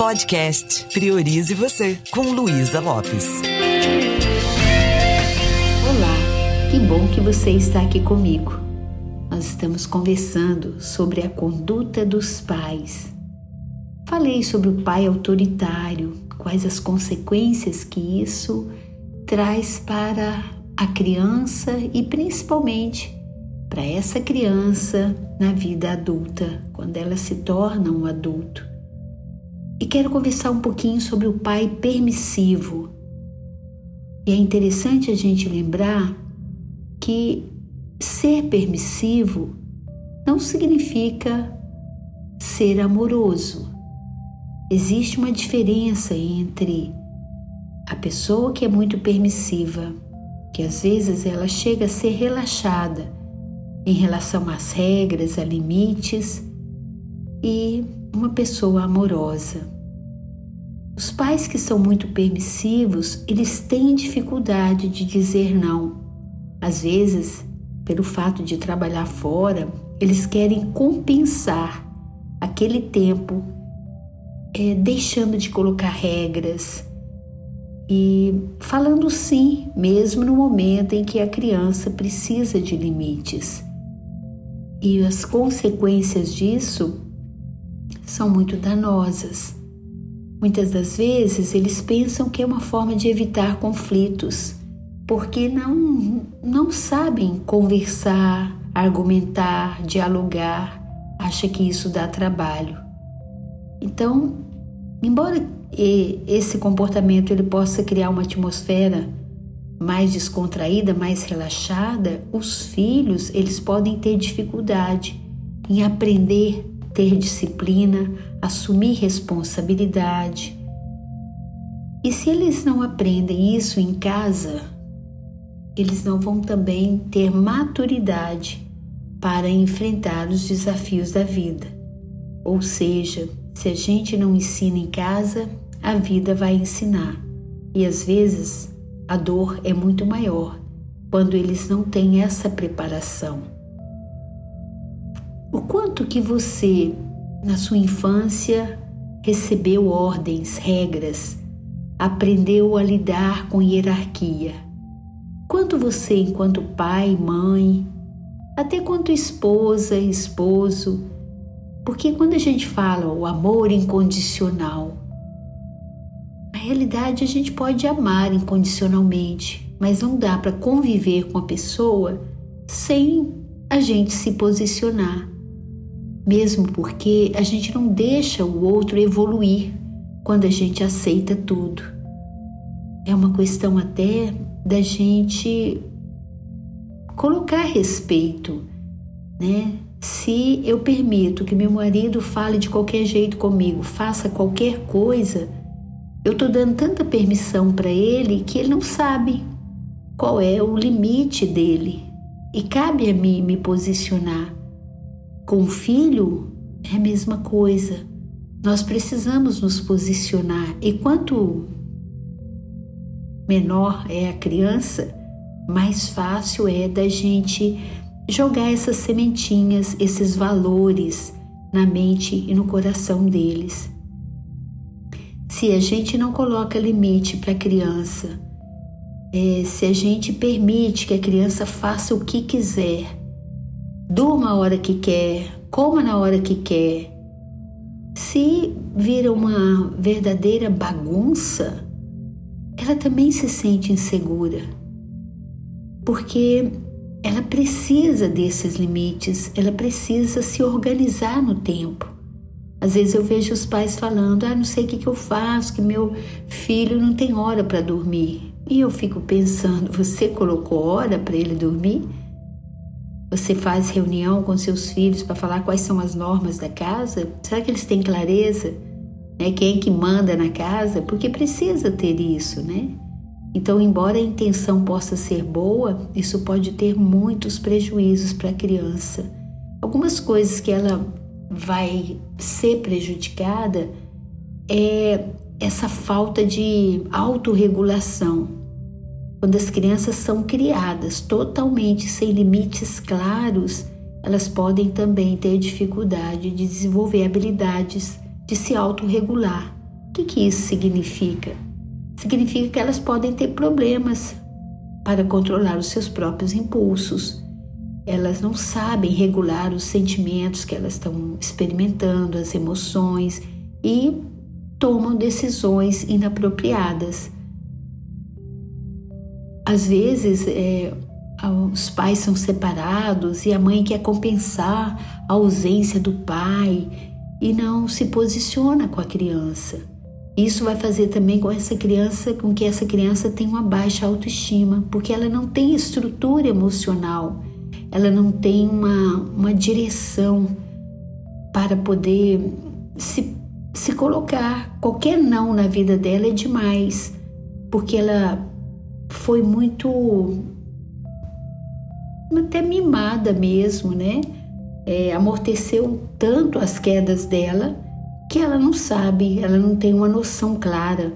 Podcast 0.00 0.86
Priorize 0.94 1.52
Você, 1.52 1.98
com 2.10 2.22
Luísa 2.22 2.80
Lopes. 2.80 3.42
Olá, 5.86 6.70
que 6.70 6.78
bom 6.78 7.06
que 7.08 7.20
você 7.20 7.50
está 7.50 7.82
aqui 7.82 8.00
comigo. 8.00 8.58
Nós 9.30 9.44
estamos 9.44 9.84
conversando 9.84 10.80
sobre 10.80 11.20
a 11.20 11.28
conduta 11.28 12.06
dos 12.06 12.40
pais. 12.40 13.14
Falei 14.08 14.42
sobre 14.42 14.70
o 14.70 14.80
pai 14.80 15.06
autoritário, 15.06 16.16
quais 16.38 16.64
as 16.64 16.80
consequências 16.80 17.84
que 17.84 18.22
isso 18.22 18.70
traz 19.26 19.80
para 19.80 20.42
a 20.78 20.86
criança 20.86 21.72
e 21.92 22.02
principalmente 22.04 23.14
para 23.68 23.84
essa 23.84 24.18
criança 24.18 25.14
na 25.38 25.52
vida 25.52 25.92
adulta, 25.92 26.66
quando 26.72 26.96
ela 26.96 27.18
se 27.18 27.34
torna 27.34 27.90
um 27.90 28.06
adulto. 28.06 28.70
E 29.80 29.86
quero 29.86 30.10
conversar 30.10 30.50
um 30.50 30.60
pouquinho 30.60 31.00
sobre 31.00 31.26
o 31.26 31.32
pai 31.32 31.66
permissivo. 31.80 32.90
E 34.28 34.32
é 34.32 34.36
interessante 34.36 35.10
a 35.10 35.16
gente 35.16 35.48
lembrar 35.48 36.14
que 37.00 37.50
ser 37.98 38.44
permissivo 38.44 39.56
não 40.26 40.38
significa 40.38 41.50
ser 42.38 42.78
amoroso. 42.78 43.70
Existe 44.70 45.18
uma 45.18 45.32
diferença 45.32 46.14
entre 46.14 46.92
a 47.88 47.96
pessoa 47.96 48.52
que 48.52 48.64
é 48.64 48.68
muito 48.68 48.98
permissiva, 48.98 49.92
que 50.54 50.62
às 50.62 50.82
vezes 50.82 51.24
ela 51.24 51.48
chega 51.48 51.86
a 51.86 51.88
ser 51.88 52.10
relaxada 52.10 53.12
em 53.86 53.94
relação 53.94 54.48
às 54.48 54.72
regras, 54.72 55.38
a 55.38 55.44
limites, 55.44 56.44
e 57.42 57.84
uma 58.14 58.30
pessoa 58.30 58.84
amorosa. 58.84 59.68
Os 60.96 61.10
pais 61.10 61.46
que 61.46 61.58
são 61.58 61.78
muito 61.78 62.08
permissivos, 62.08 63.24
eles 63.26 63.60
têm 63.60 63.94
dificuldade 63.94 64.88
de 64.88 65.04
dizer 65.04 65.54
não. 65.54 66.00
Às 66.60 66.82
vezes, 66.82 67.44
pelo 67.84 68.02
fato 68.02 68.42
de 68.42 68.58
trabalhar 68.58 69.06
fora, 69.06 69.68
eles 70.00 70.26
querem 70.26 70.70
compensar 70.72 71.86
aquele 72.40 72.82
tempo 72.82 73.42
é, 74.54 74.74
deixando 74.74 75.38
de 75.38 75.50
colocar 75.50 75.90
regras 75.90 76.84
e 77.88 78.48
falando 78.60 79.10
sim, 79.10 79.68
mesmo 79.74 80.24
no 80.24 80.36
momento 80.36 80.94
em 80.94 81.04
que 81.04 81.18
a 81.18 81.26
criança 81.26 81.90
precisa 81.90 82.60
de 82.60 82.76
limites. 82.76 83.64
E 84.82 85.04
as 85.04 85.24
consequências 85.24 86.32
disso 86.32 87.09
são 88.10 88.28
muito 88.28 88.56
danosas. 88.56 89.54
Muitas 90.40 90.70
das 90.70 90.96
vezes 90.96 91.54
eles 91.54 91.80
pensam 91.80 92.28
que 92.28 92.42
é 92.42 92.46
uma 92.46 92.60
forma 92.60 92.94
de 92.94 93.08
evitar 93.08 93.56
conflitos, 93.56 94.56
porque 95.06 95.48
não, 95.48 96.22
não 96.42 96.70
sabem 96.70 97.40
conversar, 97.46 98.56
argumentar, 98.74 99.82
dialogar, 99.82 100.82
acha 101.18 101.48
que 101.48 101.68
isso 101.68 101.88
dá 101.88 102.08
trabalho. 102.08 102.76
Então, 103.80 104.34
embora 105.02 105.46
esse 106.26 106.58
comportamento 106.58 107.30
ele 107.30 107.44
possa 107.44 107.84
criar 107.84 108.10
uma 108.10 108.22
atmosfera 108.22 109.08
mais 109.78 110.12
descontraída, 110.12 110.92
mais 110.92 111.22
relaxada, 111.22 112.22
os 112.32 112.62
filhos 112.66 113.30
eles 113.32 113.60
podem 113.60 113.98
ter 113.98 114.16
dificuldade 114.16 115.18
em 115.68 115.84
aprender 115.84 116.79
ter 116.92 117.16
disciplina, 117.16 118.10
assumir 118.40 118.94
responsabilidade. 118.94 120.58
E 122.04 122.12
se 122.12 122.30
eles 122.30 122.64
não 122.64 122.82
aprendem 122.82 123.56
isso 123.56 123.78
em 123.78 123.94
casa, 123.94 124.62
eles 125.76 126.04
não 126.04 126.18
vão 126.18 126.40
também 126.40 126.98
ter 127.10 127.30
maturidade 127.30 128.66
para 129.20 129.48
enfrentar 129.48 130.28
os 130.28 130.48
desafios 130.48 131.12
da 131.12 131.22
vida. 131.22 131.66
Ou 132.44 132.62
seja, 132.62 133.28
se 133.54 133.68
a 133.68 133.74
gente 133.74 134.16
não 134.16 134.34
ensina 134.34 134.78
em 134.78 134.86
casa, 134.86 135.48
a 135.82 135.94
vida 135.94 136.34
vai 136.34 136.54
ensinar. 136.54 137.22
E 137.74 137.84
às 137.84 138.04
vezes 138.04 138.74
a 139.06 139.16
dor 139.16 139.60
é 139.62 139.72
muito 139.72 140.06
maior 140.06 140.58
quando 141.10 141.36
eles 141.36 141.68
não 141.68 141.82
têm 141.82 142.22
essa 142.22 142.48
preparação. 142.48 143.59
O 145.52 145.62
quanto 145.62 146.06
que 146.06 146.20
você, 146.20 146.94
na 147.44 147.56
sua 147.56 147.76
infância, 147.76 148.78
recebeu 149.24 149.88
ordens, 149.88 150.58
regras, 150.58 151.36
aprendeu 151.98 152.76
a 152.76 152.82
lidar 152.84 153.48
com 153.48 153.60
hierarquia? 153.60 154.54
Quanto 155.48 155.76
você, 155.76 156.14
enquanto 156.14 156.62
pai, 156.62 157.16
mãe, 157.16 157.84
até 158.56 158.78
quanto 158.78 159.10
esposa, 159.10 159.96
esposo, 159.98 161.04
porque 161.84 162.12
quando 162.12 162.34
a 162.34 162.38
gente 162.38 162.68
fala 162.68 163.12
o 163.12 163.26
amor 163.26 163.72
incondicional, 163.72 164.98
na 166.54 166.60
realidade 166.60 167.24
a 167.24 167.26
gente 167.26 167.50
pode 167.50 167.88
amar 167.88 168.32
incondicionalmente, 168.32 169.74
mas 169.80 170.00
não 170.00 170.16
dá 170.16 170.38
para 170.38 170.52
conviver 170.52 171.24
com 171.24 171.38
a 171.38 171.42
pessoa 171.42 172.22
sem 172.68 173.34
a 173.68 173.80
gente 173.80 174.12
se 174.12 174.32
posicionar 174.32 175.29
mesmo 176.26 176.70
porque 176.72 177.32
a 177.34 177.42
gente 177.42 177.74
não 177.74 177.88
deixa 177.88 178.44
o 178.44 178.64
outro 178.64 178.98
evoluir 178.98 179.72
quando 180.22 180.46
a 180.46 180.50
gente 180.50 180.84
aceita 180.84 181.34
tudo. 181.34 181.82
É 183.06 183.14
uma 183.14 183.32
questão 183.32 183.78
até 183.78 184.32
da 184.64 184.80
gente 184.80 185.82
colocar 187.16 187.64
respeito, 187.64 188.62
né? 189.40 189.72
Se 190.00 190.62
eu 190.64 190.78
permito 190.80 191.44
que 191.44 191.54
meu 191.54 191.70
marido 191.70 192.20
fale 192.20 192.58
de 192.58 192.70
qualquer 192.70 193.04
jeito 193.04 193.36
comigo, 193.36 193.82
faça 193.82 194.30
qualquer 194.30 194.86
coisa, 194.86 195.48
eu 196.24 196.32
estou 196.32 196.48
dando 196.50 196.74
tanta 196.74 197.04
permissão 197.04 197.72
para 197.72 197.90
ele 197.90 198.42
que 198.46 198.58
ele 198.58 198.68
não 198.68 198.80
sabe 198.80 199.42
qual 200.16 200.40
é 200.40 200.62
o 200.62 200.76
limite 200.76 201.46
dele. 201.46 202.04
E 202.54 202.62
cabe 202.62 203.08
a 203.08 203.14
mim 203.14 203.42
me 203.42 203.56
posicionar. 203.56 204.59
Com 205.50 205.62
o 205.62 205.66
filho 205.66 206.52
é 206.84 206.94
a 206.94 207.00
mesma 207.00 207.38
coisa. 207.38 208.06
Nós 208.64 208.84
precisamos 208.84 209.60
nos 209.60 209.80
posicionar 209.80 210.76
e 210.80 210.92
quanto 210.92 211.66
menor 213.48 214.06
é 214.08 214.28
a 214.28 214.32
criança, 214.34 215.12
mais 215.68 216.10
fácil 216.10 216.68
é 216.68 216.86
da 216.86 217.08
gente 217.08 217.80
jogar 218.28 218.72
essas 218.72 218.94
sementinhas, 218.94 219.96
esses 219.98 220.36
valores 220.36 221.34
na 221.72 221.84
mente 221.84 222.44
e 222.46 222.54
no 222.54 222.66
coração 222.66 223.26
deles. 223.26 223.90
Se 225.48 225.72
a 225.72 225.80
gente 225.80 226.16
não 226.16 226.30
coloca 226.30 226.78
limite 226.78 227.38
para 227.38 227.50
a 227.50 227.56
criança, 227.56 228.40
é, 229.34 229.64
se 229.64 229.84
a 229.84 229.92
gente 229.92 230.32
permite 230.32 231.08
que 231.08 231.14
a 231.14 231.18
criança 231.18 231.66
faça 231.66 232.14
o 232.14 232.24
que 232.24 232.42
quiser, 232.42 233.19
durma 234.10 234.50
a 234.50 234.56
hora 234.56 234.76
que 234.76 234.94
quer, 234.94 235.46
coma 235.70 236.02
na 236.02 236.18
hora 236.18 236.40
que 236.40 236.56
quer. 236.56 237.16
Se 238.16 238.74
vira 238.96 239.32
uma 239.32 239.94
verdadeira 239.96 240.68
bagunça, 240.68 241.88
ela 242.76 242.96
também 242.96 243.30
se 243.30 243.48
sente 243.48 243.92
insegura, 243.92 244.62
porque 246.04 246.72
ela 247.22 247.40
precisa 247.42 248.28
desses 248.28 248.76
limites, 248.76 249.52
ela 249.54 249.70
precisa 249.70 250.42
se 250.42 250.60
organizar 250.60 251.40
no 251.40 251.54
tempo. 251.54 252.10
Às 252.80 252.94
vezes 252.94 253.14
eu 253.14 253.22
vejo 253.22 253.52
os 253.52 253.64
pais 253.64 253.96
falando: 253.96 254.44
ah, 254.44 254.54
não 254.56 254.64
sei 254.64 254.84
o 254.84 254.86
que, 254.88 254.96
que 254.96 255.06
eu 255.06 255.14
faço, 255.14 255.74
que 255.74 255.82
meu 255.82 256.14
filho 256.48 257.00
não 257.00 257.14
tem 257.14 257.34
hora 257.34 257.62
para 257.62 257.80
dormir. 257.80 258.54
E 258.68 258.80
eu 258.80 258.90
fico 258.90 259.20
pensando: 259.20 259.92
você 259.92 260.28
colocou 260.28 260.84
hora 260.84 261.18
para 261.18 261.36
ele 261.36 261.54
dormir? 261.54 262.08
Você 263.30 263.54
faz 263.54 263.90
reunião 263.90 264.42
com 264.42 264.56
seus 264.56 264.90
filhos 264.90 265.22
para 265.22 265.36
falar 265.36 265.64
quais 265.64 265.82
são 265.82 266.00
as 266.00 266.16
normas 266.16 266.58
da 266.58 266.68
casa? 266.68 267.28
Será 267.42 267.60
que 267.60 267.70
eles 267.70 267.84
têm 267.84 268.02
clareza? 268.02 268.74
Né? 269.38 269.52
Quem 269.52 269.76
é 269.76 269.80
que 269.80 269.90
manda 269.90 270.36
na 270.36 270.48
casa? 270.48 271.00
Porque 271.00 271.28
precisa 271.28 271.92
ter 271.92 272.20
isso, 272.20 272.60
né? 272.60 272.88
Então, 273.54 273.80
embora 273.80 274.18
a 274.18 274.20
intenção 274.20 274.84
possa 274.84 275.16
ser 275.16 275.44
boa, 275.44 276.08
isso 276.14 276.40
pode 276.40 276.72
ter 276.72 276.96
muitos 276.96 277.58
prejuízos 277.58 278.32
para 278.32 278.50
a 278.50 278.54
criança. 278.54 279.30
Algumas 279.80 280.18
coisas 280.18 280.60
que 280.60 280.72
ela 280.72 281.06
vai 281.50 282.16
ser 282.36 282.80
prejudicada 282.80 283.88
é 284.68 285.24
essa 285.58 285.88
falta 285.88 286.44
de 286.44 287.02
autorregulação 287.12 288.48
quando 289.40 289.56
as 289.56 289.70
crianças 289.70 290.16
são 290.16 290.42
criadas 290.42 291.20
totalmente 291.22 292.06
sem 292.06 292.30
limites 292.30 293.00
claros, 293.00 293.86
elas 294.22 294.46
podem 294.46 294.90
também 294.90 295.34
ter 295.34 295.56
dificuldade 295.56 296.50
de 296.50 296.66
desenvolver 296.66 297.24
habilidades 297.24 298.20
de 298.46 298.54
se 298.54 298.74
autorregular, 298.74 299.74
O 300.08 300.12
que, 300.12 300.24
que 300.24 300.46
isso 300.46 300.66
significa? 300.66 301.52
Significa 302.16 302.68
que 302.68 302.78
elas 302.78 302.98
podem 302.98 303.32
ter 303.32 303.48
problemas 303.48 304.34
para 305.04 305.24
controlar 305.24 305.78
os 305.78 305.86
seus 305.86 306.08
próprios 306.08 306.52
impulsos. 306.52 307.42
Elas 308.04 308.40
não 308.40 308.52
sabem 308.52 309.12
regular 309.12 309.72
os 309.72 309.84
sentimentos 309.84 310.64
que 310.64 310.74
elas 310.74 310.94
estão 310.94 311.38
experimentando, 311.40 312.36
as 312.36 312.54
emoções 312.54 313.40
e 313.82 314.20
tomam 314.78 315.14
decisões 315.14 316.02
inapropriadas. 316.02 317.30
Às 319.70 319.86
vezes, 319.86 320.48
é, 320.48 320.92
os 321.72 321.88
pais 321.90 322.18
são 322.18 322.34
separados 322.34 323.46
e 323.46 323.52
a 323.52 323.58
mãe 323.58 323.84
quer 323.84 324.00
compensar 324.00 325.24
a 325.28 325.32
ausência 325.32 326.00
do 326.00 326.12
pai 326.12 326.88
e 327.40 327.52
não 327.52 327.86
se 327.86 328.06
posiciona 328.06 328.88
com 328.88 329.00
a 329.00 329.04
criança. 329.04 329.78
Isso 330.36 330.64
vai 330.64 330.74
fazer 330.74 331.06
também 331.06 331.38
com 331.38 331.52
essa 331.52 331.76
criança, 331.76 332.34
com 332.34 332.52
que 332.52 332.64
essa 332.64 332.84
criança 332.84 333.30
tenha 333.30 333.48
uma 333.48 333.62
baixa 333.62 334.06
autoestima, 334.06 334.82
porque 334.90 335.12
ela 335.12 335.28
não 335.28 335.46
tem 335.46 335.72
estrutura 335.72 336.48
emocional, 336.48 337.40
ela 337.92 338.10
não 338.10 338.32
tem 338.32 338.68
uma, 338.68 339.18
uma 339.18 339.54
direção 339.54 340.48
para 341.52 341.76
poder 341.76 342.40
se, 342.96 343.36
se 343.72 343.92
colocar. 343.92 344.76
Qualquer 344.80 345.16
não 345.16 345.54
na 345.54 345.68
vida 345.68 345.96
dela 345.96 346.26
é 346.26 346.32
demais, 346.32 347.14
porque 347.70 347.96
ela 347.96 348.49
foi 349.10 349.42
muito 349.42 350.44
até 352.38 352.62
mimada 352.62 353.32
mesmo, 353.32 353.92
né? 353.92 354.20
É, 354.86 355.12
amorteceu 355.12 356.08
tanto 356.18 356.58
as 356.58 356.78
quedas 356.78 357.26
dela 357.26 357.76
que 358.30 358.38
ela 358.38 358.58
não 358.58 358.72
sabe, 358.72 359.40
ela 359.40 359.58
não 359.58 359.76
tem 359.76 359.92
uma 359.92 360.08
noção 360.08 360.56
clara 360.56 361.12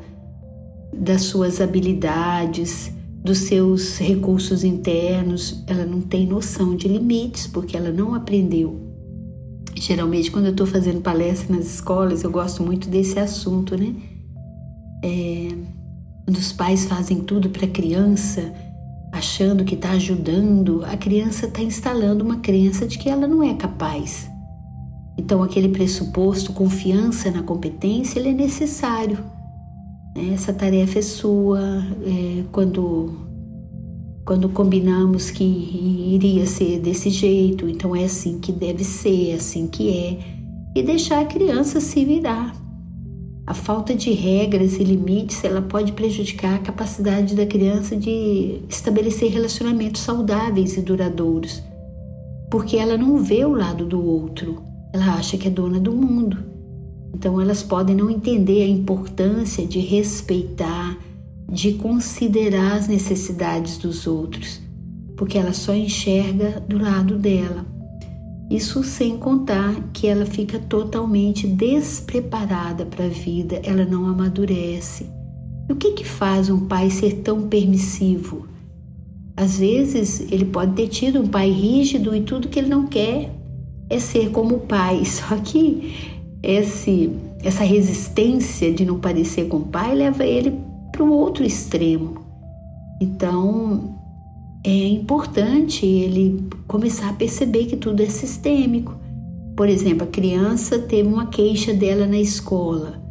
das 0.92 1.22
suas 1.22 1.60
habilidades, 1.60 2.92
dos 3.22 3.38
seus 3.38 3.96
recursos 3.98 4.64
internos, 4.64 5.64
ela 5.66 5.86
não 5.86 6.00
tem 6.00 6.26
noção 6.26 6.76
de 6.76 6.88
limites 6.88 7.46
porque 7.46 7.76
ela 7.76 7.90
não 7.90 8.14
aprendeu. 8.14 8.80
Geralmente, 9.76 10.30
quando 10.30 10.46
eu 10.46 10.50
estou 10.50 10.66
fazendo 10.66 11.00
palestra 11.00 11.56
nas 11.56 11.66
escolas, 11.66 12.22
eu 12.22 12.30
gosto 12.30 12.62
muito 12.62 12.88
desse 12.88 13.18
assunto, 13.18 13.76
né? 13.76 13.94
É, 15.02 15.48
quando 16.24 16.38
os 16.38 16.52
pais 16.52 16.86
fazem 16.86 17.20
tudo 17.20 17.50
para 17.50 17.66
a 17.66 17.70
criança, 17.70 18.52
achando 19.12 19.64
que 19.64 19.74
está 19.74 19.90
ajudando, 19.90 20.82
a 20.84 20.96
criança 20.96 21.46
está 21.46 21.62
instalando 21.62 22.24
uma 22.24 22.38
crença 22.38 22.86
de 22.86 22.98
que 22.98 23.08
ela 23.08 23.28
não 23.28 23.42
é 23.42 23.54
capaz. 23.54 24.28
Então, 25.16 25.42
aquele 25.42 25.68
pressuposto, 25.68 26.52
confiança 26.52 27.30
na 27.30 27.42
competência, 27.42 28.18
ele 28.18 28.30
é 28.30 28.32
necessário. 28.32 29.18
Né? 30.16 30.32
Essa 30.32 30.52
tarefa 30.52 30.98
é 30.98 31.02
sua. 31.02 31.60
É, 32.04 32.42
quando, 32.50 33.14
quando 34.24 34.48
combinamos 34.48 35.30
que 35.30 35.44
iria 35.44 36.46
ser 36.46 36.80
desse 36.80 37.10
jeito, 37.10 37.68
então 37.68 37.94
é 37.94 38.04
assim 38.04 38.40
que 38.40 38.50
deve 38.50 38.82
ser, 38.82 39.30
é 39.30 39.34
assim 39.34 39.68
que 39.68 39.90
é. 39.90 40.18
E 40.74 40.82
deixar 40.82 41.20
a 41.20 41.24
criança 41.26 41.80
se 41.80 42.04
virar. 42.04 42.63
A 43.46 43.52
falta 43.52 43.94
de 43.94 44.10
regras 44.10 44.76
e 44.76 44.84
limites 44.84 45.44
ela 45.44 45.60
pode 45.60 45.92
prejudicar 45.92 46.54
a 46.54 46.60
capacidade 46.60 47.34
da 47.34 47.44
criança 47.44 47.94
de 47.94 48.62
estabelecer 48.70 49.30
relacionamentos 49.30 50.00
saudáveis 50.00 50.78
e 50.78 50.80
duradouros, 50.80 51.62
porque 52.50 52.78
ela 52.78 52.96
não 52.96 53.18
vê 53.18 53.44
o 53.44 53.52
lado 53.52 53.84
do 53.84 54.02
outro, 54.02 54.62
ela 54.94 55.14
acha 55.14 55.36
que 55.36 55.46
é 55.46 55.50
dona 55.50 55.78
do 55.78 55.92
mundo. 55.92 56.38
Então 57.14 57.38
elas 57.38 57.62
podem 57.62 57.94
não 57.94 58.10
entender 58.10 58.62
a 58.62 58.68
importância 58.68 59.66
de 59.66 59.78
respeitar, 59.78 60.96
de 61.46 61.74
considerar 61.74 62.78
as 62.78 62.88
necessidades 62.88 63.76
dos 63.76 64.06
outros, 64.06 64.62
porque 65.16 65.36
ela 65.36 65.52
só 65.52 65.74
enxerga 65.74 66.60
do 66.66 66.78
lado 66.78 67.18
dela. 67.18 67.73
Isso 68.54 68.84
sem 68.84 69.16
contar 69.16 69.74
que 69.92 70.06
ela 70.06 70.24
fica 70.24 70.60
totalmente 70.60 71.44
despreparada 71.44 72.86
para 72.86 73.06
a 73.06 73.08
vida, 73.08 73.60
ela 73.64 73.84
não 73.84 74.06
amadurece. 74.06 75.10
E 75.68 75.72
o 75.72 75.74
que, 75.74 75.90
que 75.90 76.04
faz 76.04 76.48
um 76.48 76.68
pai 76.68 76.88
ser 76.88 77.14
tão 77.14 77.48
permissivo? 77.48 78.46
Às 79.36 79.58
vezes 79.58 80.30
ele 80.30 80.44
pode 80.44 80.74
ter 80.74 80.86
tido 80.86 81.20
um 81.20 81.26
pai 81.26 81.50
rígido 81.50 82.14
e 82.14 82.20
tudo 82.20 82.46
que 82.46 82.60
ele 82.60 82.68
não 82.68 82.86
quer 82.86 83.34
é 83.90 83.98
ser 83.98 84.30
como 84.30 84.54
o 84.54 84.60
pai, 84.60 85.02
só 85.04 85.34
que 85.36 86.14
esse, 86.40 87.10
essa 87.42 87.64
resistência 87.64 88.72
de 88.72 88.84
não 88.84 89.00
parecer 89.00 89.48
com 89.48 89.56
o 89.56 89.66
pai 89.66 89.96
leva 89.96 90.24
ele 90.24 90.54
para 90.92 91.02
o 91.02 91.10
outro 91.10 91.44
extremo. 91.44 92.24
Então, 93.02 93.98
é 94.66 94.88
importante 94.88 95.84
ele 95.84 96.48
começar 96.66 97.10
a 97.10 97.12
perceber 97.12 97.66
que 97.66 97.76
tudo 97.76 98.02
é 98.02 98.06
sistêmico. 98.06 98.96
Por 99.54 99.68
exemplo, 99.68 100.04
a 100.04 100.10
criança 100.10 100.78
teve 100.78 101.06
uma 101.06 101.26
queixa 101.26 101.74
dela 101.74 102.06
na 102.06 102.18
escola. 102.18 103.02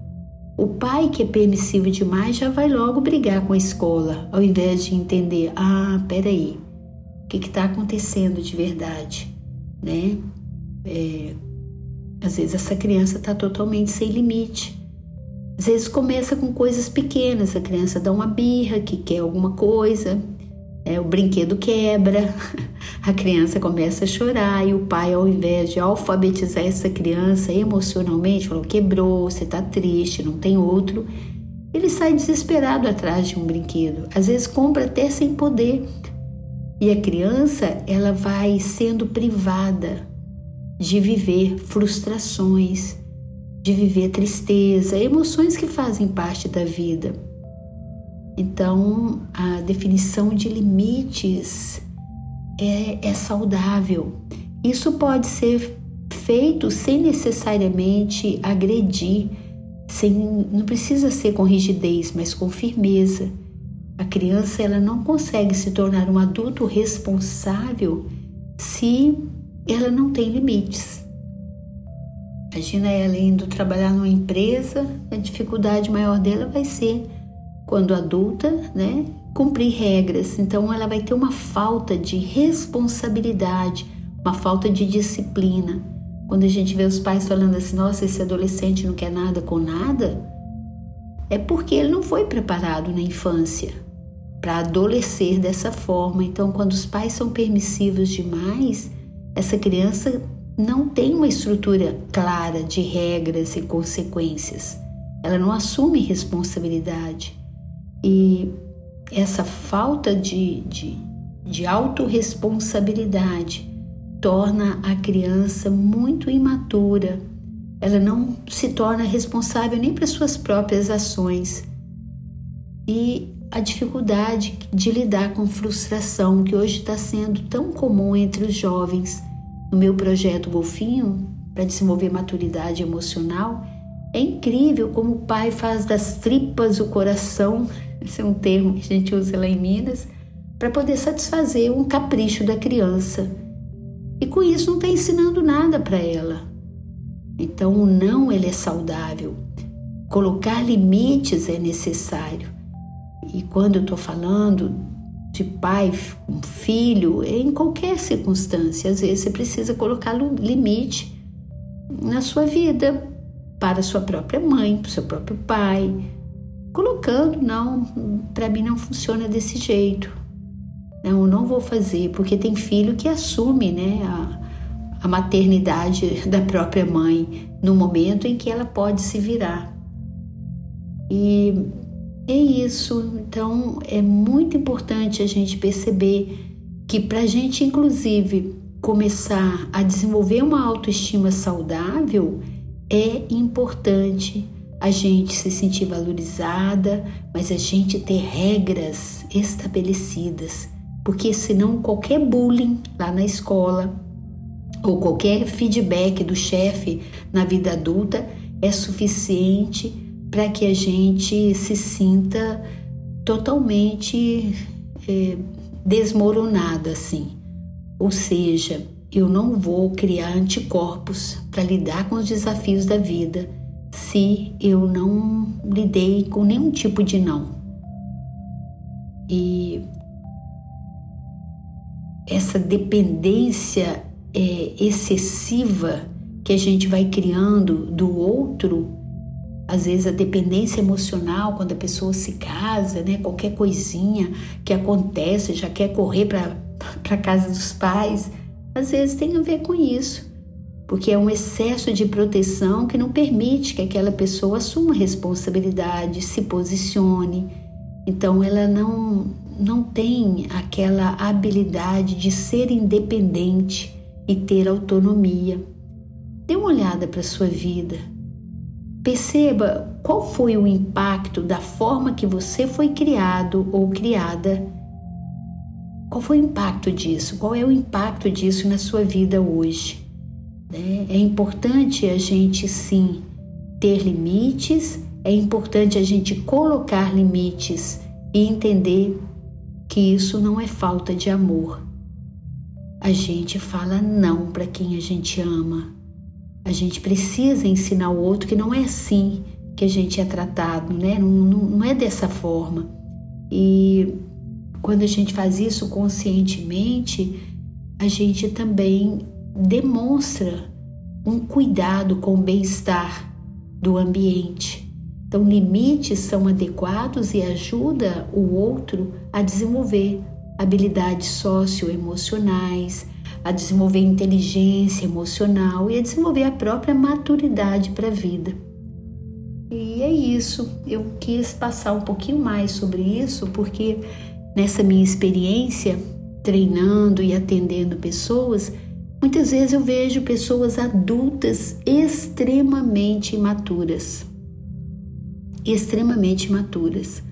O 0.58 0.68
pai, 0.68 1.10
que 1.10 1.22
é 1.22 1.26
permissivo 1.26 1.92
demais, 1.92 2.38
já 2.38 2.50
vai 2.50 2.68
logo 2.68 3.00
brigar 3.02 3.46
com 3.46 3.54
a 3.54 3.58
escola, 3.58 4.28
ao 4.32 4.42
invés 4.42 4.86
de 4.86 4.96
entender: 4.96 5.52
ah, 5.56 6.04
peraí, 6.08 6.60
o 7.24 7.28
que 7.28 7.38
está 7.38 7.66
acontecendo 7.66 8.42
de 8.42 8.56
verdade? 8.56 9.34
Né? 9.82 10.18
É, 10.84 11.34
às 12.22 12.38
vezes 12.38 12.56
essa 12.56 12.76
criança 12.76 13.18
está 13.18 13.36
totalmente 13.36 13.92
sem 13.92 14.10
limite. 14.10 14.80
Às 15.58 15.68
vezes 15.68 15.88
começa 15.88 16.36
com 16.36 16.52
coisas 16.52 16.90
pequenas, 16.90 17.56
a 17.56 17.62
criança 17.62 18.00
dá 18.00 18.12
uma 18.12 18.26
birra 18.26 18.80
que 18.80 18.98
quer 18.98 19.20
alguma 19.20 19.52
coisa, 19.52 20.20
é, 20.86 21.00
o 21.00 21.04
brinquedo 21.04 21.56
quebra, 21.56 22.34
a 23.02 23.14
criança 23.14 23.60
começa 23.60 24.04
a 24.04 24.08
chorar 24.08 24.68
e 24.68 24.74
o 24.74 24.86
pai, 24.86 25.14
ao 25.14 25.28
invés 25.28 25.72
de 25.72 25.80
alfabetizar 25.80 26.66
essa 26.66 26.90
criança 26.90 27.54
emocionalmente, 27.54 28.48
falou: 28.48 28.64
quebrou, 28.64 29.30
você 29.30 29.46
está 29.46 29.62
triste, 29.62 30.24
não 30.24 30.34
tem 30.34 30.58
outro, 30.58 31.06
ele 31.74 31.90
sai 31.90 32.14
desesperado 32.14 32.88
atrás 32.88 33.30
de 33.30 33.40
um 33.40 33.46
brinquedo. 33.46 34.08
Às 34.14 34.28
vezes 34.28 34.46
compra 34.46 34.86
até 34.86 35.10
sem 35.10 35.34
poder. 35.34 35.86
E 36.82 36.92
a 36.92 37.00
criança, 37.00 37.78
ela 37.88 38.12
vai 38.12 38.60
sendo 38.60 39.08
privada 39.08 40.06
de 40.80 41.00
viver 41.00 41.58
frustrações, 41.60 42.98
de 43.62 43.72
viver 43.72 44.10
tristeza, 44.10 44.98
emoções 44.98 45.56
que 45.56 45.66
fazem 45.66 46.10
parte 46.10 46.50
da 46.50 46.66
vida. 46.66 47.14
Então, 48.38 49.22
a 49.34 49.62
definição 49.62 50.30
de 50.30 50.50
limites 50.50 51.82
é, 52.60 53.10
é 53.10 53.14
saudável. 53.14 54.14
Isso 54.64 54.94
pode 54.94 55.28
ser 55.28 55.78
feito 56.12 56.72
sem 56.72 57.02
necessariamente 57.02 58.40
agredir, 58.42 59.30
sem, 59.88 60.12
não 60.52 60.66
precisa 60.66 61.12
ser 61.12 61.34
com 61.34 61.44
rigidez, 61.44 62.12
mas 62.16 62.34
com 62.34 62.50
firmeza. 62.50 63.30
A 63.98 64.06
criança 64.06 64.64
ela 64.64 64.80
não 64.80 65.04
consegue 65.04 65.54
se 65.54 65.72
tornar 65.72 66.10
um 66.10 66.18
adulto 66.18 66.66
responsável 66.66 68.08
se 68.58 69.16
ela 69.68 69.92
não 69.92 70.12
tem 70.12 70.30
limites. 70.30 71.04
Imagina 72.52 72.90
ela 72.90 73.18
indo 73.18 73.48
trabalhar 73.48 73.92
numa 73.92 74.08
empresa, 74.08 74.86
a 75.12 75.16
dificuldade 75.18 75.92
maior 75.92 76.20
dela 76.20 76.46
vai 76.46 76.64
ser 76.66 77.06
quando 77.66 77.94
adulta, 77.94 78.52
né, 78.76 79.06
cumprir 79.34 79.72
regras. 79.74 80.38
Então 80.38 80.72
ela 80.72 80.88
vai 80.88 81.02
ter 81.02 81.14
uma 81.14 81.32
falta 81.32 81.98
de 81.98 82.18
responsabilidade, 82.18 83.86
uma 84.22 84.34
falta 84.34 84.70
de 84.70 84.86
disciplina. 84.86 85.82
Quando 86.28 86.44
a 86.44 86.50
gente 86.50 86.76
vê 86.76 86.86
os 86.86 87.00
pais 87.00 87.28
falando 87.28 87.56
assim, 87.56 87.76
nossa, 87.76 88.06
esse 88.06 88.22
adolescente 88.22 88.88
não 88.88 88.94
quer 88.94 89.12
nada 89.12 89.42
com 89.42 89.60
nada, 89.60 90.22
é 91.30 91.38
porque 91.38 91.76
ele 91.76 91.90
não 91.90 92.02
foi 92.02 92.26
preparado 92.26 92.92
na 92.92 93.02
infância 93.02 93.72
para 94.42 94.58
adolescer 94.58 95.40
dessa 95.40 95.72
forma. 95.72 96.24
Então, 96.24 96.52
quando 96.52 96.72
os 96.72 96.86
pais 96.86 97.14
são 97.14 97.30
permissivos 97.30 98.10
demais, 98.10 98.92
essa 99.36 99.58
criança 99.58 100.22
não 100.58 100.90
tem 100.90 101.16
uma 101.16 101.28
estrutura 101.28 101.98
clara 102.12 102.62
de 102.62 102.82
regras 102.82 103.56
e 103.56 103.62
consequências. 103.62 104.78
Ela 105.24 105.40
não 105.40 105.52
assume 105.52 106.02
responsabilidade. 106.02 107.43
E 108.04 108.52
essa 109.12 109.44
falta 109.44 110.16
de, 110.16 110.62
de, 110.62 110.98
de 111.46 111.66
autorresponsabilidade 111.66 113.70
torna 114.20 114.80
a 114.84 114.96
criança 114.96 115.70
muito 115.70 116.30
imatura. 116.30 117.20
Ela 117.80 118.00
não 118.00 118.36
se 118.48 118.70
torna 118.70 119.04
responsável 119.04 119.78
nem 119.78 119.94
para 119.94 120.08
suas 120.08 120.38
próprias 120.38 120.90
ações. 120.90 121.64
E 122.88 123.30
a 123.52 123.60
dificuldade 123.60 124.58
de 124.74 124.92
lidar 124.92 125.34
com 125.34 125.46
frustração, 125.46 126.44
que 126.44 126.56
hoje 126.56 126.80
está 126.80 126.98
sendo 126.98 127.42
tão 127.44 127.72
comum 127.72 128.16
entre 128.16 128.46
os 128.46 128.54
jovens. 128.54 129.22
No 129.72 129.78
meu 129.78 129.94
projeto 129.94 130.50
Golfinho, 130.50 131.30
para 131.54 131.66
desenvolver 131.66 132.12
maturidade 132.12 132.82
emocional, 132.82 133.64
É 134.14 134.20
incrível 134.20 134.90
como 134.90 135.16
o 135.16 135.20
pai 135.22 135.50
faz 135.50 135.86
das 135.86 136.18
tripas 136.18 136.80
o 136.80 136.90
coração, 136.90 137.68
esse 138.04 138.22
é 138.22 138.26
um 138.26 138.34
termo 138.34 138.74
que 138.74 138.82
a 138.82 138.98
gente 138.98 139.16
usa 139.16 139.38
lá 139.38 139.48
em 139.48 139.60
Minas, 139.60 140.08
para 140.60 140.70
poder 140.70 140.98
satisfazer 140.98 141.72
um 141.72 141.84
capricho 141.84 142.46
da 142.46 142.56
criança. 142.56 143.30
E 144.22 144.28
com 144.28 144.42
isso 144.42 144.70
não 144.70 144.78
está 144.78 144.88
ensinando 144.88 145.42
nada 145.42 145.80
para 145.80 145.98
ela. 145.98 146.48
Então 147.38 147.74
o 147.74 147.86
não 147.86 148.32
ele 148.32 148.48
é 148.48 148.52
saudável. 148.52 149.36
Colocar 150.10 150.62
limites 150.62 151.50
é 151.50 151.58
necessário. 151.58 152.48
E 153.34 153.42
quando 153.42 153.78
eu 153.78 153.82
estou 153.82 153.98
falando 153.98 154.74
de 155.32 155.44
pai 155.44 155.92
com 156.28 156.42
filho, 156.42 157.24
em 157.24 157.52
qualquer 157.52 157.98
circunstância, 157.98 158.92
às 158.92 159.02
vezes 159.02 159.22
você 159.22 159.32
precisa 159.32 159.74
colocar 159.74 160.14
limite 160.14 161.12
na 162.02 162.22
sua 162.22 162.46
vida 162.46 163.10
para 163.60 163.82
sua 163.82 164.02
própria 164.02 164.40
mãe, 164.40 164.78
para 164.78 164.92
seu 164.92 165.04
próprio 165.04 165.38
pai, 165.48 165.92
colocando 166.74 167.40
não, 167.40 167.86
para 168.34 168.50
mim 168.50 168.64
não 168.64 168.76
funciona 168.76 169.28
desse 169.28 169.58
jeito. 169.58 170.12
Não, 171.04 171.28
não 171.28 171.46
vou 171.46 171.62
fazer, 171.62 172.10
porque 172.10 172.36
tem 172.36 172.56
filho 172.56 172.96
que 172.96 173.08
assume, 173.08 173.72
né, 173.72 174.02
a, 174.04 174.40
a 175.04 175.08
maternidade 175.08 176.24
da 176.28 176.42
própria 176.42 176.86
mãe 176.86 177.50
no 177.62 177.76
momento 177.76 178.26
em 178.26 178.36
que 178.36 178.50
ela 178.50 178.66
pode 178.66 179.02
se 179.02 179.20
virar. 179.20 179.72
E 181.12 181.54
é 182.28 182.36
isso. 182.36 183.14
Então 183.20 183.80
é 183.88 184.02
muito 184.02 184.58
importante 184.58 185.22
a 185.22 185.28
gente 185.28 185.58
perceber 185.58 186.40
que 186.88 187.00
para 187.00 187.20
a 187.20 187.26
gente, 187.26 187.64
inclusive, 187.64 188.56
começar 188.82 189.70
a 189.72 189.84
desenvolver 189.84 190.44
uma 190.44 190.66
autoestima 190.66 191.32
saudável, 191.32 192.42
é 192.90 193.24
importante 193.30 194.50
a 194.84 194.92
gente 194.92 195.34
se 195.34 195.50
sentir 195.50 195.86
valorizada, 195.86 197.06
mas 197.34 197.54
a 197.54 197.58
gente 197.58 198.02
ter 198.02 198.18
regras 198.18 199.26
estabelecidas, 199.34 200.68
porque 201.06 201.34
senão 201.34 201.82
qualquer 201.82 202.20
bullying 202.20 202.82
lá 203.00 203.10
na 203.10 203.24
escola 203.24 203.96
ou 204.84 205.00
qualquer 205.00 205.46
feedback 205.46 206.22
do 206.26 206.36
chefe 206.36 207.02
na 207.32 207.46
vida 207.46 207.72
adulta 207.72 208.28
é 208.62 208.74
suficiente 208.74 209.90
para 210.30 210.50
que 210.50 210.66
a 210.66 210.74
gente 210.74 211.56
se 211.56 211.78
sinta 211.78 212.62
totalmente 213.24 214.54
é, 215.08 215.38
desmoronada 215.86 216.92
assim. 216.92 217.38
Ou 217.98 218.12
seja, 218.12 218.86
eu 219.10 219.30
não 219.30 219.58
vou 219.58 219.92
criar 219.92 220.36
anticorpos 220.36 221.38
para 221.52 221.64
lidar 221.64 222.10
com 222.10 222.16
os 222.16 222.28
desafios 222.28 222.86
da 222.86 222.98
vida 222.98 223.63
se 223.94 224.56
eu 224.60 224.88
não 224.88 225.54
lidei 225.64 226.24
com 226.26 226.44
nenhum 226.44 226.72
tipo 226.72 227.04
de 227.04 227.20
não. 227.20 227.54
E 229.30 229.84
essa 232.28 232.58
dependência 232.58 234.04
é, 234.34 234.74
excessiva 234.84 236.02
que 236.44 236.54
a 236.54 236.58
gente 236.58 236.88
vai 236.88 237.06
criando 237.06 237.86
do 237.92 238.18
outro 238.18 238.98
às 239.68 239.86
vezes 239.86 240.08
a 240.08 240.12
dependência 240.12 240.82
emocional 240.82 241.56
quando 241.56 241.72
a 241.72 241.76
pessoa 241.76 242.12
se 242.12 242.34
casa, 242.34 243.02
né? 243.02 243.18
Qualquer 243.20 243.56
coisinha 243.56 244.30
que 244.66 244.74
acontece 244.74 245.54
já 245.54 245.70
quer 245.70 245.94
correr 245.94 246.26
para 246.26 246.58
para 247.02 247.16
casa 247.18 247.48
dos 247.48 247.72
pais, 247.72 248.30
às 248.76 248.92
vezes 248.92 249.16
tem 249.16 249.38
a 249.38 249.42
ver 249.42 249.62
com 249.62 249.74
isso, 249.74 250.33
porque 250.94 251.10
é 251.10 251.18
um 251.18 251.28
excesso 251.28 251.92
de 251.92 252.06
proteção 252.06 252.86
que 252.86 253.00
não 253.00 253.10
permite 253.10 253.74
que 253.74 253.82
aquela 253.82 254.12
pessoa 254.12 254.58
assuma 254.58 254.94
responsabilidade, 254.94 256.22
se 256.22 256.44
posicione. 256.44 257.50
Então 258.06 258.44
ela 258.44 258.68
não 258.68 259.26
não 259.60 259.82
tem 259.82 260.46
aquela 260.54 261.16
habilidade 261.18 262.14
de 262.14 262.30
ser 262.30 262.70
independente 262.70 263.92
e 264.28 264.36
ter 264.36 264.68
autonomia. 264.68 265.60
Dê 266.46 266.56
uma 266.56 266.68
olhada 266.68 267.08
para 267.08 267.24
sua 267.24 267.48
vida 267.48 267.98
Perceba 269.04 269.98
qual 270.04 270.32
foi 270.32 270.56
o 270.58 270.68
impacto 270.68 271.42
da 271.42 271.58
forma 271.58 272.14
que 272.14 272.28
você 272.28 272.68
foi 272.68 272.90
criado 272.90 273.68
ou 273.72 273.90
criada. 273.90 274.64
Qual 276.12 276.22
foi 276.22 276.40
o 276.40 276.46
impacto 276.46 276.92
disso? 276.92 277.38
Qual 277.40 277.56
é 277.56 277.66
o 277.66 277.72
impacto 277.72 278.30
disso 278.30 278.70
na 278.70 278.78
sua 278.78 279.04
vida 279.04 279.42
hoje? 279.42 280.03
Né? 280.74 281.06
É 281.08 281.18
importante 281.18 282.10
a 282.10 282.18
gente 282.18 282.68
sim 282.68 283.22
ter 283.80 284.00
limites, 284.00 285.00
é 285.24 285.32
importante 285.32 286.00
a 286.00 286.04
gente 286.04 286.36
colocar 286.36 287.14
limites 287.14 288.02
e 288.34 288.48
entender 288.48 289.22
que 289.88 290.00
isso 290.00 290.40
não 290.40 290.60
é 290.60 290.66
falta 290.66 291.14
de 291.14 291.30
amor. 291.30 291.86
A 293.00 293.12
gente 293.12 293.60
fala 293.60 294.02
não 294.02 294.48
para 294.48 294.66
quem 294.66 294.98
a 294.98 295.00
gente 295.00 295.40
ama. 295.40 295.94
A 296.66 296.72
gente 296.72 297.00
precisa 297.00 297.68
ensinar 297.68 298.10
o 298.10 298.20
outro 298.20 298.48
que 298.48 298.56
não 298.56 298.74
é 298.74 298.80
assim 298.80 299.44
que 299.76 299.86
a 299.86 299.88
gente 299.88 300.20
é 300.20 300.26
tratado, 300.26 300.94
né? 300.94 301.20
Não, 301.20 301.28
não, 301.28 301.60
não 301.60 301.84
é 301.84 301.94
dessa 301.94 302.28
forma. 302.28 302.90
E 303.52 304.16
quando 304.82 305.04
a 305.04 305.08
gente 305.08 305.34
faz 305.34 305.60
isso 305.60 305.90
conscientemente, 305.90 307.40
a 308.00 308.08
gente 308.08 308.48
também 308.50 309.20
demonstra 309.56 310.72
um 311.26 311.40
cuidado 311.40 312.18
com 312.18 312.34
o 312.34 312.42
bem-estar 312.42 313.32
do 313.82 313.98
ambiente. 313.98 314.84
Então, 315.28 315.44
limites 315.44 316.20
são 316.20 316.48
adequados 316.48 317.34
e 317.34 317.42
ajuda 317.42 318.28
o 318.34 318.54
outro 318.54 319.14
a 319.32 319.42
desenvolver 319.42 320.22
habilidades 320.60 321.28
socioemocionais, 321.28 323.08
a 323.44 323.52
desenvolver 323.52 324.00
inteligência 324.00 325.06
emocional 325.06 325.90
e 325.90 325.98
a 325.98 326.02
desenvolver 326.02 326.44
a 326.44 326.52
própria 326.52 326.94
maturidade 326.94 327.90
para 327.92 328.08
a 328.08 328.12
vida. 328.12 328.54
E 329.72 330.04
é 330.04 330.12
isso, 330.12 330.70
eu 330.86 331.14
quis 331.20 331.52
passar 331.52 331.94
um 331.94 332.02
pouquinho 332.02 332.38
mais 332.38 332.72
sobre 332.72 333.02
isso 333.02 333.48
porque 333.48 333.98
nessa 334.56 334.84
minha 334.84 335.04
experiência 335.04 335.98
treinando 336.44 337.24
e 337.24 337.34
atendendo 337.34 337.96
pessoas, 337.96 338.72
muitas 339.24 339.52
vezes 339.52 339.72
eu 339.72 339.80
vejo 339.80 340.22
pessoas 340.24 340.78
adultas 340.78 341.78
extremamente 341.86 343.38
imaturas. 343.38 344.26
Extremamente 345.64 346.50
imaturas. 346.50 347.24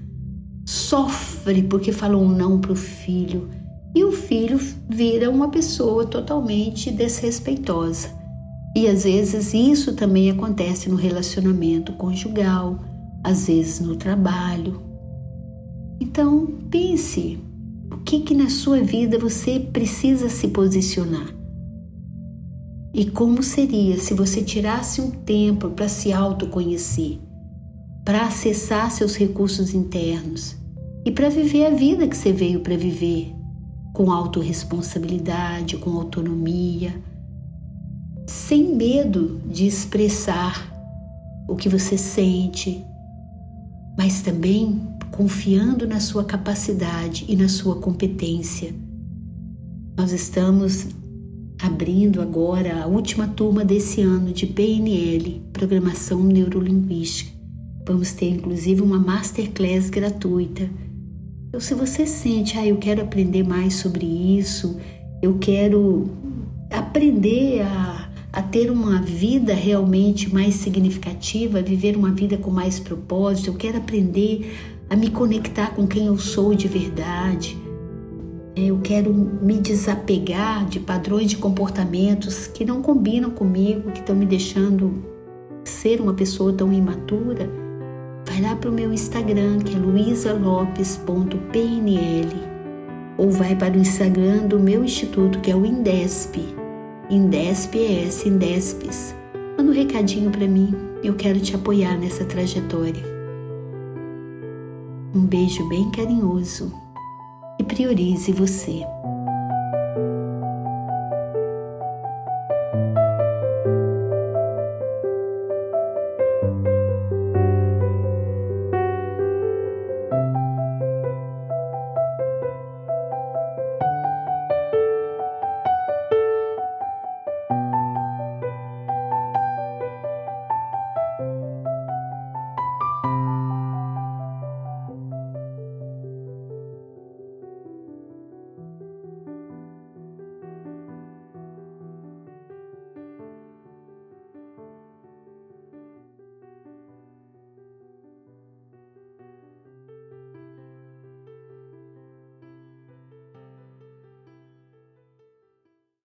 Sofre 0.65 1.63
porque 1.63 1.91
falou 1.91 2.23
um 2.23 2.29
não 2.29 2.61
para 2.61 2.71
o 2.71 2.77
filho 2.77 3.49
e 3.93 4.05
o 4.05 4.11
filho 4.13 4.57
vira 4.87 5.29
uma 5.29 5.49
pessoa 5.49 6.05
totalmente 6.05 6.89
desrespeitosa. 6.89 8.07
E 8.73 8.87
às 8.87 9.03
vezes 9.03 9.53
isso 9.53 9.91
também 9.93 10.31
acontece 10.31 10.89
no 10.89 10.95
relacionamento 10.95 11.91
conjugal, 11.97 12.79
às 13.21 13.47
vezes 13.47 13.81
no 13.81 13.97
trabalho. 13.97 14.81
Então 15.99 16.47
pense 16.69 17.37
o 17.91 17.97
que 17.97 18.21
que 18.21 18.33
na 18.33 18.49
sua 18.49 18.79
vida 18.79 19.19
você 19.19 19.59
precisa 19.59 20.29
se 20.29 20.47
posicionar. 20.47 21.40
E 22.93 23.05
como 23.05 23.41
seria 23.41 23.97
se 23.97 24.13
você 24.13 24.41
tirasse 24.41 24.99
um 24.99 25.11
tempo 25.11 25.69
para 25.69 25.87
se 25.87 26.11
autoconhecer, 26.11 27.19
para 28.03 28.25
acessar 28.25 28.91
seus 28.91 29.15
recursos 29.15 29.73
internos 29.73 30.57
e 31.05 31.11
para 31.11 31.29
viver 31.29 31.65
a 31.67 31.69
vida 31.69 32.07
que 32.07 32.17
você 32.17 32.33
veio 32.33 32.59
para 32.59 32.75
viver, 32.75 33.33
com 33.93 34.11
autorresponsabilidade, 34.11 35.77
com 35.77 35.91
autonomia, 35.91 36.93
sem 38.27 38.75
medo 38.75 39.41
de 39.45 39.65
expressar 39.65 40.69
o 41.47 41.55
que 41.55 41.69
você 41.69 41.97
sente, 41.97 42.83
mas 43.97 44.21
também 44.21 44.81
confiando 45.11 45.87
na 45.87 45.99
sua 45.99 46.23
capacidade 46.23 47.25
e 47.27 47.35
na 47.35 47.49
sua 47.49 47.75
competência. 47.75 48.73
Nós 49.97 50.11
estamos 50.11 50.87
abrindo 51.61 52.21
agora 52.21 52.83
a 52.83 52.87
última 52.87 53.27
turma 53.27 53.63
desse 53.63 54.01
ano 54.01 54.31
de 54.33 54.47
PNL, 54.47 55.41
Programação 55.53 56.23
Neurolinguística. 56.23 57.31
Vamos 57.87 58.11
ter 58.13 58.29
inclusive 58.29 58.81
uma 58.81 58.99
masterclass 58.99 59.89
gratuita 59.89 60.69
então, 61.51 61.59
se 61.59 61.73
você 61.73 62.07
sente, 62.07 62.57
ah, 62.57 62.65
eu 62.65 62.77
quero 62.77 63.01
aprender 63.01 63.43
mais 63.43 63.73
sobre 63.73 64.05
isso, 64.05 64.79
eu 65.21 65.37
quero 65.37 66.09
aprender 66.69 67.61
a, 67.61 68.09
a 68.31 68.41
ter 68.41 68.71
uma 68.71 69.01
vida 69.01 69.53
realmente 69.53 70.33
mais 70.33 70.55
significativa, 70.55 71.61
viver 71.61 71.97
uma 71.97 72.11
vida 72.11 72.37
com 72.37 72.49
mais 72.49 72.79
propósito, 72.79 73.49
eu 73.49 73.55
quero 73.55 73.79
aprender 73.79 74.49
a 74.89 74.95
me 74.95 75.09
conectar 75.09 75.75
com 75.75 75.85
quem 75.85 76.05
eu 76.05 76.17
sou 76.17 76.55
de 76.55 76.69
verdade. 76.69 77.57
É, 78.55 78.65
eu 78.65 78.79
quero 78.79 79.13
me 79.13 79.57
desapegar 79.57 80.65
de 80.65 80.79
padrões 80.79 81.29
de 81.29 81.37
comportamentos 81.37 82.47
que 82.47 82.65
não 82.65 82.81
combinam 82.81 83.29
comigo, 83.29 83.91
que 83.91 83.99
estão 83.99 84.15
me 84.15 84.25
deixando 84.25 85.05
ser 85.63 86.01
uma 86.01 86.13
pessoa 86.13 86.51
tão 86.51 86.73
imatura, 86.73 87.49
vai 88.27 88.41
lá 88.41 88.55
para 88.55 88.69
o 88.69 88.73
meu 88.73 88.91
Instagram, 88.91 89.59
que 89.59 89.75
é 89.75 89.79
luisalopes.pnl, 89.79 92.51
ou 93.17 93.29
vai 93.29 93.55
para 93.55 93.77
o 93.77 93.79
Instagram 93.79 94.47
do 94.47 94.59
meu 94.59 94.83
instituto, 94.83 95.39
que 95.39 95.51
é 95.51 95.55
o 95.55 95.65
Indesp, 95.65 96.37
Indesp 97.09 97.75
ES, 97.75 98.25
Indespes. 98.25 99.15
Manda 99.57 99.71
um 99.71 99.73
recadinho 99.73 100.29
para 100.29 100.47
mim, 100.47 100.73
eu 101.03 101.15
quero 101.15 101.39
te 101.39 101.55
apoiar 101.55 101.97
nessa 101.97 102.25
trajetória. 102.25 103.09
Um 105.15 105.25
beijo 105.25 105.67
bem 105.69 105.89
carinhoso 105.91 106.80
e 107.61 107.63
priorize 107.63 108.31
você. 108.31 108.81